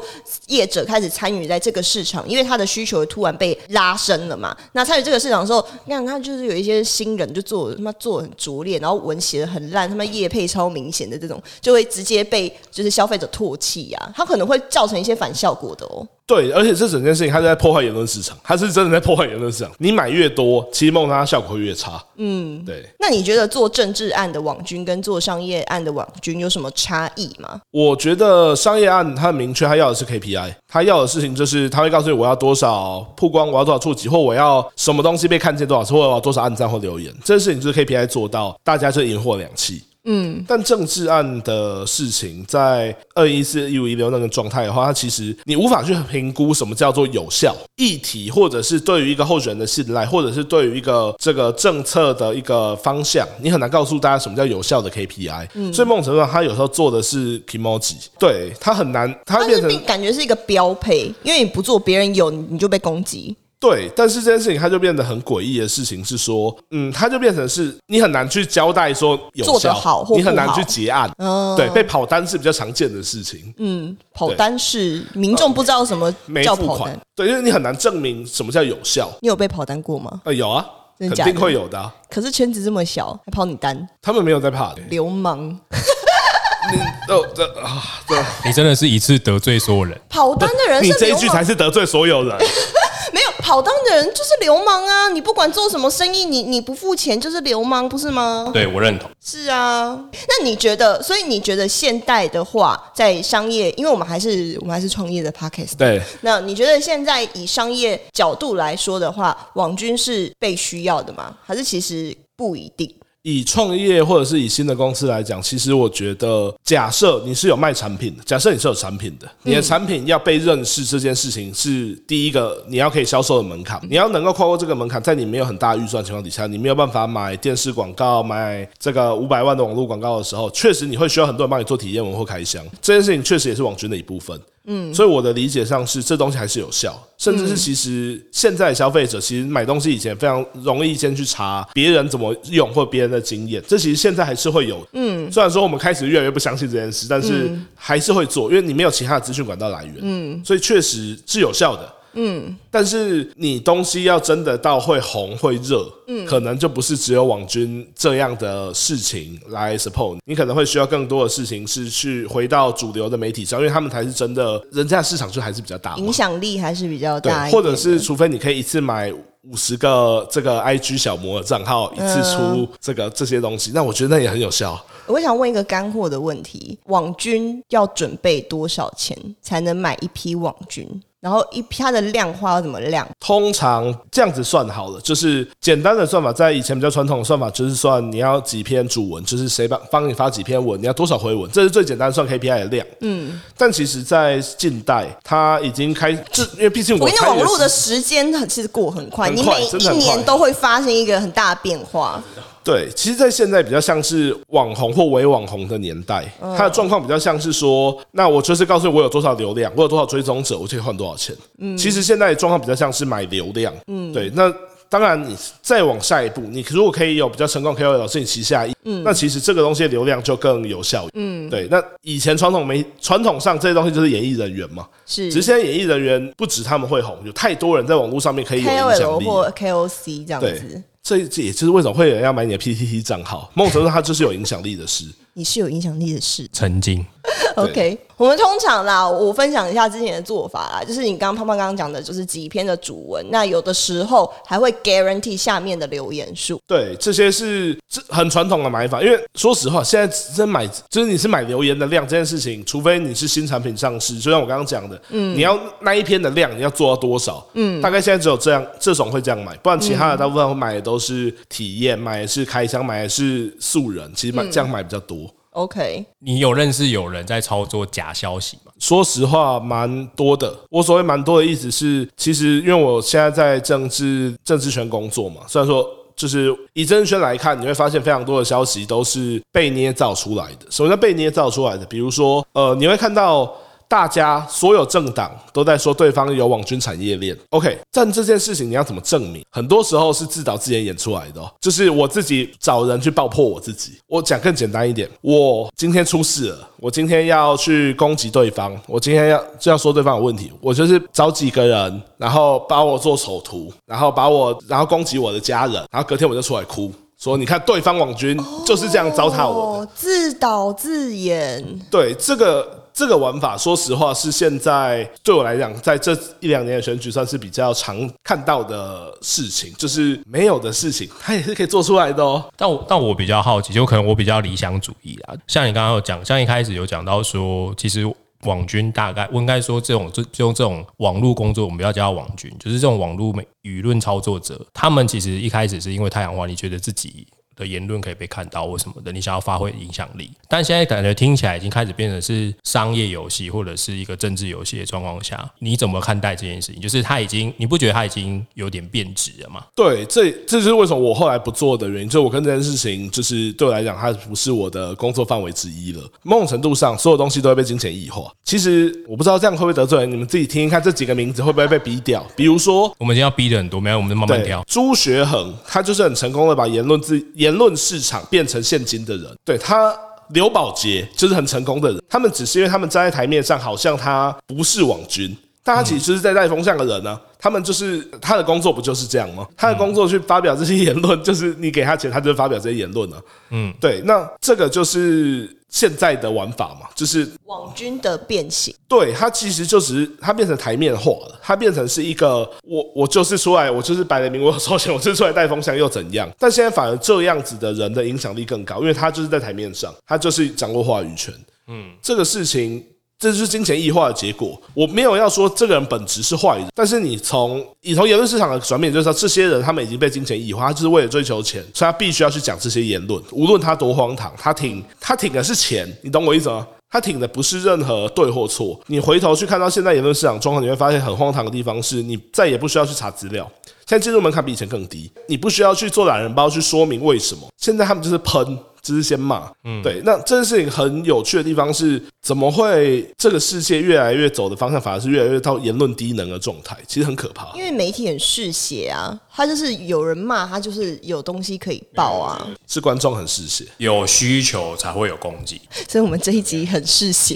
[0.50, 4.56] 业者开始参与在这个市场，因为它的需求突然被拉升了嘛。
[4.74, 16.08] 那参与这个市场的时候，你看他就是有一些新人就做他妈做的很拙劣，然后文写的很烂，他妈业配超明显的这种，就会直接被就是消费者唾弃啊，他可能会造成一些反效果的哦。
[16.28, 19.72] 对，而且这整件事情它是在破坏言论市场，它是真的在破坏言论市场。
[19.78, 22.04] 你买越多，其实梦它效果会越差。
[22.18, 22.84] 嗯，对。
[23.00, 27.62] 那你觉得做政治案的网军跟做商业案的网军有什么差异吗？
[27.70, 39.84] 我觉得商业案它很明确，它要的是 KPI，它要的事情就是它会告诉你我要多少曝光，我要多少触及，或我要什么东西被看见多少次，或我要多少按赞或留言，这件事情就是 KPI 做到，大家就赢货两气。
[40.06, 55.48] 嗯，但政治案的事情，在二一四一五一六那个状态的话，它其实你无法去评估什么叫做有效议题，或者是对于一个候选人的信赖，或者是对于一个这个政策的一个方向，你很难告诉大家什么叫有效的 KPI。
[55.56, 63.36] 嗯，所以梦程度上，他有时候做的是 emoji，对他很难，他变成感觉是一个标配，因为你不做，别人有你就被攻击。
[63.67, 71.10] 对，但是这件事情它就变得很诡异的事情是说，嗯，它就变成是你很难去交代说有做得效，好或不你很难去结案。
[71.17, 79.10] 嗯对，被跑单是比较常见的事情，嗯，跑单是民众不知道什么没叫跑单对，因为你很难证明什么叫有效。
[79.21, 80.21] 你有被跑单过吗？
[80.25, 80.63] 呃，有啊，
[80.99, 84.82] 肯的假的定会有的啊、可是圈子这么小，还跑你单，他们没有在怕的。
[84.89, 85.60] 流氓！
[87.10, 89.99] 哦，这啊，这你真的是一次得罪所有人。
[90.10, 92.38] 跑单的人你这一流，句才是得罪所有人。
[93.13, 95.10] 没有跑单的人就是流氓啊！
[95.10, 98.50] 你不管做什么生意，你你不付钱就是流氓，不是吗？
[98.54, 99.10] 对我认同。
[99.24, 101.02] 是啊，那你觉得？
[101.02, 111.36] 所以你觉得现代的话，在商业，因为我们还是我们还是创业的 podcast，对，那你觉得现在以商业角度来说的话，网军是被需要的吗？
[111.44, 112.94] 还是其实不一定？
[113.26, 134.40] 以创业或者是以新的公司来讲，其实我觉得，假设你是有卖产品的，假设你是有产品的，你的产品要被认识这件事情是第一个你要可以销售的门槛，你要能够跨过这个门槛，在你没有很大预算情况底下，你没有办法买电视广告、买这个五百万的网络广告的时候，确实你会需要很多人帮你做体验文或开箱，这件事情确实也是网军的一部分。
[134.65, 144.86] 嗯，所以我的理解上是这东西还是有效，甚至是其实现在消费者其实买东西以前非常容易先去查别人怎么用或别人的经验，这其实现在还是会有。
[144.93, 149.95] 嗯，虽然说我们开始越来越不相信这件事，但是还是会做，因为你没有其他的资讯管道来源。
[150.01, 151.93] 嗯，所以确实是有效的。
[152.15, 160.36] 嗯，但是你东西要真的到会红会热，嗯，可能就不是只有网军这样的事情来 support，你。
[160.36, 174.78] 可能会需要更多的事情是去回到主流的媒体上，因为他们才是真的，人家市场就还是比较大，影响力还是比较大，或者是除非你可以一次买五十个这个 IG 小模的账号，一次出这个这些东西，那我觉得那也很有效。
[175.08, 180.86] 我想问一个干货的问题：网军要准备多少钱才能买一批网军？
[181.26, 183.04] 然后一它的量化要怎么量？
[183.20, 192.86] 通常这样子算好了，就是简单的算法，在以前比较传统的算法，就是算你要几篇主文，就是谁帮帮你发几篇文，你要多少回文，这是最简单算 KPI 的量。
[193.00, 202.24] 嗯，但其实，在近代，它已经开，就因为毕竟我网络的时间其实过很快，你每一年都会发生一个很大的变化。
[202.65, 206.25] 对，其实，在现在比较像是网红或伪网红的年代，
[206.58, 211.36] 它的状况比较像是说，那我就是告诉你我有多少流量，我有多少追踪者，我可以换多少钱。
[211.60, 213.71] 嗯，其实现在状况比较像是买流量。
[213.86, 214.32] 嗯，对。
[214.34, 214.51] 那
[214.89, 221.08] 当然，你再往下一步，你如果可以有比较成功 KOL 是你旗下，嗯，那其实这个东西的流量就更有效。
[221.13, 221.67] 嗯，对。
[221.69, 225.32] 那以前传统媒传统上这些东西就是演艺人员嘛，是。
[225.32, 230.82] 只是现在演艺人员不止他们会红，有太多人在网络上面可以有影响力或 KOC 这样子。
[231.06, 235.06] 这这也就是为什么会有人要买你的 PTT 账号，梦成它就是有影响力的事。
[235.38, 237.06] 你是有影响力的事，曾经。
[237.56, 246.60] OK，我们通常啦，我分享一下之前的做法啦，就是你刚刚胖胖刚刚讲的，就是几篇的主文，那有的时候还会 guarantee 下面的留言数。
[246.67, 257.45] 对，这些是这很传统的买法，因为说实话，现在真买就是你是买留言的量这件事情，除非你是新产品上市，就像我刚刚讲的，嗯，你要那一篇的量你要做到多少？
[257.54, 265.25] 嗯，大概现在只有这样这种会这样买，不然其他的大部分买的都是体验，买的是开箱，买的是素人，其实买这样买比较多。
[265.56, 268.74] OK，你有认识有人在操作假消息吗？
[268.78, 270.54] 说实话，蛮多的。
[270.70, 280.65] 我所谓蛮多的意思是，其实因为我现在在政治政治圈工作嘛，虽然说就是以政治圈来看，你会发现非常多的消息都是被捏造出来的。
[280.70, 281.86] 什么叫被捏造出来的？
[281.86, 283.52] 比如说，呃，你会看到。
[283.88, 287.78] 大家所有政党都在说对方有网军产业链，OK？
[287.91, 289.43] 但这件事情你要怎么证明？
[289.52, 293.93] 很多时候是自导自演演出来的，就是我自己找人去爆破我自己。
[294.08, 311.63] 我讲更简单一点，我今天出事了，我今天要去攻击对方，我今天要就要说对方有问题，我就是找几个人，然后把我做丑图，然后把我然后攻击我的家人，然后隔天我就出来哭，说你看对方网军就是这样糟蹋我，自导自演。
[311.91, 312.85] 对这个。
[312.96, 322.42] 这个玩法，说实话是现在对我来讲，在这一两年的选举算是比较常看到的事情，就是没有的事情，它也是可以做出来的哦。
[322.56, 325.36] 但我但我比较好奇，就可能我比较理想主义啊。
[325.46, 328.10] 像你刚刚有讲，像一开始有讲到说，其实
[328.44, 337.28] 网军大概我应该说这种就用这种网络工作，我们不要叫网军，就是这种网络舆舆论操作者，他们其实一开始是因为太阳花，你觉得自己。
[337.56, 346.82] 的言论可以被看到或什么的，你想要发挥影响力，但现在感觉听起来已经开始变成是商业游戏或者是一个政治游戏的状况下，你怎么看待这件事情？
[346.82, 349.63] 就是他已经，你不觉得他已经有点变质了吗？
[349.76, 352.10] 对，这这就是为什么我后来不做的原因。
[352.10, 356.02] 就我跟这件事情，就是对我来讲，它不是我的工作范围之一了。
[356.24, 358.32] 某种程度上，所有东西都会被金钱异化。
[358.44, 362.26] 其实我不知道这样会不会得罪人，你们自己听听看，这几个名字会不会被逼掉？
[362.36, 364.63] 比如说，我们今天要逼的很多，没有，我们慢慢挑。
[364.68, 368.24] 朱学恒，他就是很成功的把言论自言言论市场。
[368.36, 369.96] 变成现金的人，对他
[370.30, 372.04] 刘宝杰就是很成功的人。
[372.10, 377.19] 他们只是因为他们站在台面上，好像他不是网军，但他其实是在带风向的人呢。
[377.38, 379.45] 他们就是他的工作不就是这样吗？
[379.56, 383.21] 他的工作去发表这些言论，就是你给他钱，他就发表这些言论了。
[383.51, 388.73] 嗯，对，那这个就是现在的玩法嘛，就是网军的变形。
[388.88, 396.28] 对，它其实就只是它变成台面化了，它变成是一个我我就是出来，我就是摆了明我收钱，我就是出来带风向又怎样？
[396.39, 401.32] 但现在反而这样子的人的影响力更高，因为他就是在台面上，他就是掌握话语权。
[401.67, 402.84] 嗯，这个事情。
[403.17, 404.62] 这就是金钱异化的结果。
[404.73, 416.67] 我没有要说这个人本质是坏人，但是你从你从言论市场的转变，就是说这些人他们已经被金钱异化，他就是为了追求钱，所以他必须要去讲这些言论，无论他多荒唐，他挺他挺的是钱，你懂我意思吗？
[416.89, 418.80] 他挺的不是任何对或错。
[418.88, 423.49] 你回头去看到现在言论市场状况，你会发现很荒唐的地方是，你再也不需要去查资料，
[423.86, 427.47] 现在进入门槛比以前更低，你不需要去做懒人包去说明为什么。
[427.58, 428.58] 现在他们就是喷。
[428.86, 429.52] 这是先骂。
[429.63, 430.00] 嗯，对。
[430.06, 436.78] 那这件事情很有趣的地方是，怎么会这个世界越来越走的方向，反而是越来越到言论低能的状态？
[436.88, 437.52] 其实很可怕。
[437.56, 442.47] 因为媒体很嗜血啊，他就是有人骂他，就是有东西可以报啊。
[442.68, 447.36] 是观众很嗜血，有需求才会有攻击，所以我们这一集很嗜血。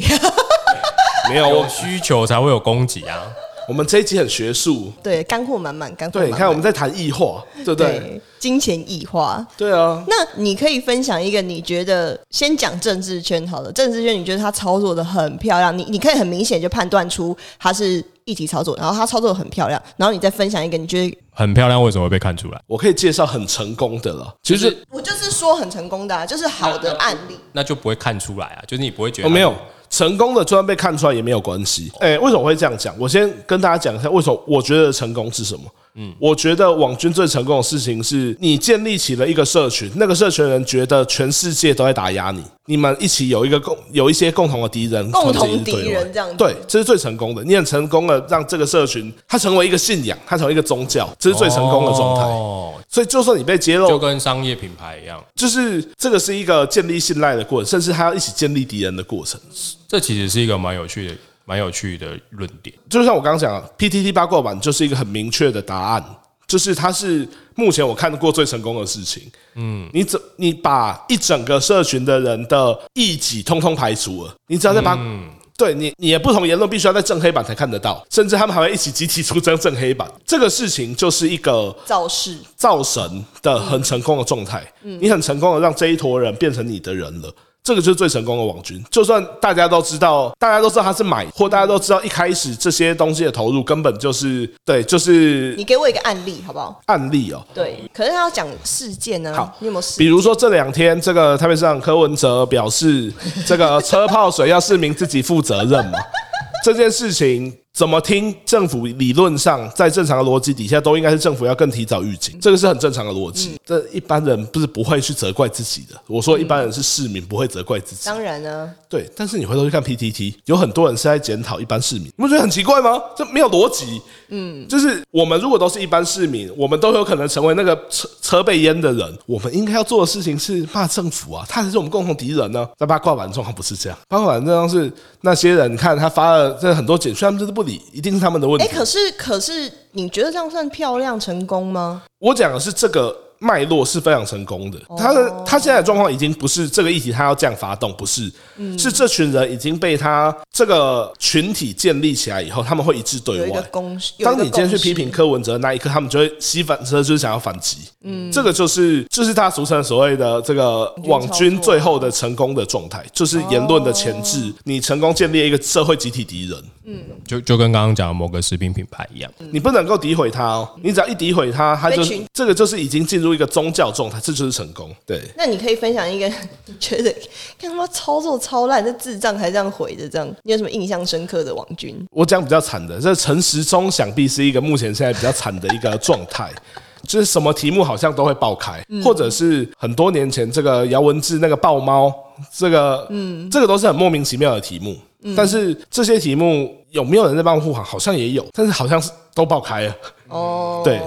[1.30, 3.24] 没有有需求才会有攻击啊。
[3.70, 6.20] 我们这一集很学术，对，干货满满，干货。
[6.20, 8.20] 对，你看我们在谈异化，对不对？
[8.40, 10.04] 金钱异化，对啊。
[10.08, 13.72] 那你可以分享一个你觉得，先讲政治圈好了。
[13.72, 22.60] 政治圈你觉得他操作的很漂亮，你你可以很明显就判断出他是议题操作，然后他操作的很漂亮，然后你再分享一个你觉得很漂亮，为什么会被看出来？
[22.66, 29.54] 我可以介绍很成功的了，其实我就是说很成功的，啊，就是好的案例，那就不会看出来啊，就是你不会觉得没有。
[29.90, 31.92] 成功的就算被看出来也没有关系。
[32.00, 32.96] 哎，为什么会这样讲？
[33.00, 35.64] 我先跟大家讲一下，为什么我觉得成功是什么。
[35.96, 46.38] 嗯，我觉得网军最成功的事情是你建立起了一个社群，那个社群人觉得全世界都在打压你，你们一起有一个共有一些共同的敌人，共同敌人这样。
[46.38, 47.44] 对，这是最成功的。
[47.44, 52.24] 你很成功的让这个社群它成为一个信仰，它成为一个宗教，这是最成功的状态。
[52.24, 59.40] 哦，所以就算你被揭露，就跟商业品牌一样，就是这个是一个建立信赖的过程，甚至还要一起建立敌人的过程。
[59.88, 61.16] 这其实是一个蛮有趣的。
[61.50, 66.06] 蛮有趣的论点，就像我刚刚讲，PTT 八卦版就是一个很明确的答案，
[66.46, 69.24] 就是它是目前我看过最成功的事情。
[69.56, 74.96] 嗯，你怎你把一整个社群的人的异己通通排除了，你只要再把
[75.58, 84.64] 对你你的不同言论必须要在正黑板才看得到，甚至他们还会一起集体出征正黑板，这个事情就是一个造势造神的很成功的状态。
[84.84, 87.34] 嗯，你很成功的让这一坨人变成你的人了。
[87.64, 96.82] 这个就是最成功的网军，就算大家都知道，大家都知道他是买，或大家都知道一开始这些东西的投入根本就是对，就是你给我一个案例好不好？
[96.88, 99.34] 案例哦，对，可是他要讲事件呢。
[99.36, 99.86] 好，你有没有？
[99.98, 103.14] 比如说这两天，这个台北市长柯文哲表示，
[103.46, 106.00] 这个车泡水要市民自己负责任嘛？
[106.66, 107.54] 这件事情。
[107.80, 108.36] 怎么听？
[108.46, 113.52] 政府理论上在正常的逻辑底下，都应该是政府要更提早预警，这个是很正常的逻辑。
[113.66, 115.96] 这一般人不是不会去责怪自己的。
[116.06, 118.02] 我说一般人是市民，不会责怪自己。
[118.04, 119.10] 当然呢，对。
[119.16, 123.02] 但是你回头去看 PTT，有很多人是在检讨一般市民，你不觉得很奇怪吗？
[123.16, 124.02] 这没有逻辑。
[124.28, 129.18] 嗯，就是我们如果都是一般市民，我们都有可能成为那个车车被淹的人。
[129.26, 132.68] 我们应该要做的事情是骂政府啊，他才是我们共同敌人呢。
[132.78, 137.69] 在八卦版状况不是这样，八卦版状况是那些人，你看他发了这很多简讯，他们就是不。
[137.92, 138.66] 一定是他们的问题。
[138.66, 142.04] 哎，可是可是，你觉得这样算漂亮成功吗？
[142.20, 143.29] 我讲的是这个。
[143.40, 148.32] 脉络是非常成功的，他的他现在的状况已经不是这个议题，他要这样发动，不是，
[148.78, 153.64] 是这群人已经被他这个群体建立起来以后，他们会一致对外。
[154.24, 157.78] 当你今天去批评柯文哲那一刻，他们就会吸反车，就是想要反击。
[158.04, 166.64] 嗯，这个就是就是他俗称所谓的这个网军最后的成功的状态，就是言论的前置，你成功建立一个社会集体敌人。
[166.86, 174.90] 嗯，就就跟刚刚讲的某个食品品牌一样，你不能够诋毁他哦，你只要一诋毁他，他就这个就是已经进入一个宗教状态，这就是成功。
[175.06, 176.28] 对，那你可以分享一个
[176.66, 177.12] 你觉得
[177.58, 181.96] 看他妈操作超烂，这智障还这样回的，这样你有什么印象深刻的网军？
[182.12, 186.52] 我讲比较惨的，这陈时中想必是一个目前现在比较惨的一个状态，
[187.04, 192.14] 就是什么题目好像都会爆开，或者是很多年前这个姚文智那个爆猫，
[192.56, 194.96] 这个嗯，这个都是很莫名其妙的题目。
[195.36, 197.84] 但是这些题目有没有人在帮护航？
[197.84, 199.96] 好像也有，但是好像是都爆开了。
[200.30, 201.02] 哦，对。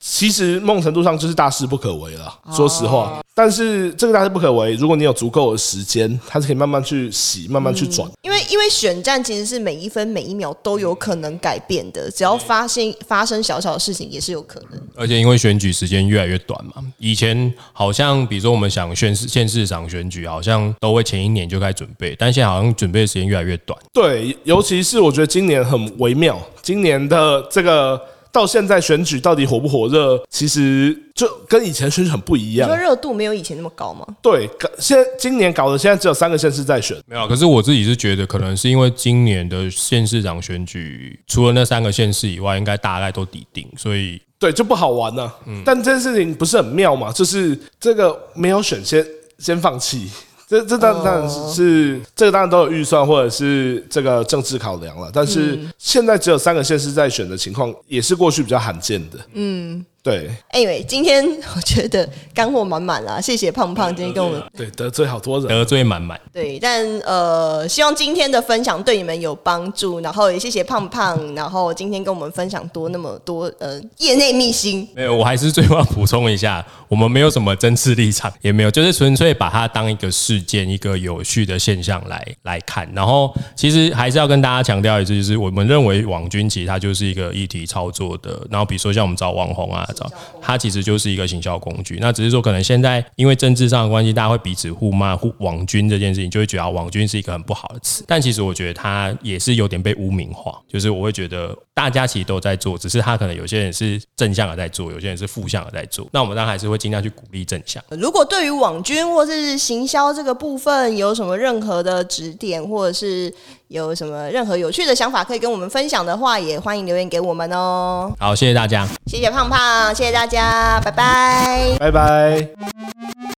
[0.00, 3.22] 其实某种程度上就是大事不可为了，说实话。
[3.34, 8.10] 但是这个大事不可为，如果你有足够的时间，它是可以慢慢去洗，慢慢去转。
[8.22, 14.80] 因为因为选战其实是每一分每一秒都有可能改变的，只要发现发生小小的事情也是有可能。
[14.94, 23.78] 而且因为选举时间越来越短嘛，以前好像比如说我们想选市县市长选举，好像都会前一年就开始准备，但现在好像准备的时间越来越短。
[23.92, 28.00] 对，尤其是我觉得今年很微妙，今年的这个。
[28.32, 30.22] 到现在选举到底火不火热？
[30.28, 32.68] 其实就跟以前选举很不一样。
[32.68, 34.06] 说热度没有以前那么高吗？
[34.22, 37.26] 对，现今年搞的现在只有三个县市在选，没有。
[37.26, 45.34] 可是我自己是觉得，可能是因为今年的县市长选举，除了那三个县市以外，应该大概都抵定，所以对就不好玩了。
[45.46, 47.12] 嗯，但这件事情不是很妙嘛？
[47.12, 49.04] 就是这个没有选先
[49.38, 50.08] 先放弃。
[50.50, 59.18] 这这当当然是这个当然都有预算或者是这个政治考量了，但是现在只有三个县市在选的情况，也是过去比较罕见的。
[59.34, 61.24] 嗯，对 Anyway，今天
[61.54, 65.48] 我觉得干货满满啦，谢谢胖胖今天跟我们对，得罪好多人。
[65.48, 66.18] 得罪满满。
[66.32, 74.88] 对，但呃，希望今天的分享对你们有帮助，然后也谢谢胖胖，然后今天跟我们分享多那么多呃业内秘辛。
[74.94, 82.90] 没有，我还是最后要补充一下，我们没有什么政治立场，也没有，就是纯粹把它当一个事件、一个有趣的现象来来看。
[82.94, 88.46] 然后，其实还是要跟大家强调一次，就是我们认为网军其实它就是一个议题操作的。
[88.50, 90.10] 然后，比如说像我们找网红啊，找
[90.40, 91.98] 它其实就是一个行销工具。
[92.00, 98.04] 那只是说，可能现在因为政治上的关系，大家会彼此互骂、互网军这件事情，就会觉得网军是一个很不好的词。
[98.06, 106.08] 但其实我觉得它也是有点被污名化，就是我会觉得大家其实都在做，只是他可能有些人是正向的在做，有些人是负向的在做。
[106.12, 107.82] 那我们当然还是会尽量去鼓励正向。
[107.90, 113.32] 如果对于网军或是行销这个部分有什么任何的指点，或者是
[113.70, 118.10] 有什么任何有趣的想法可以跟我们分享的话，也欢迎留言给我们哦。
[118.18, 118.84] 好，谢谢大家。
[119.06, 121.76] 谢谢胖胖，谢谢大家，拜拜。
[121.78, 123.39] 拜拜。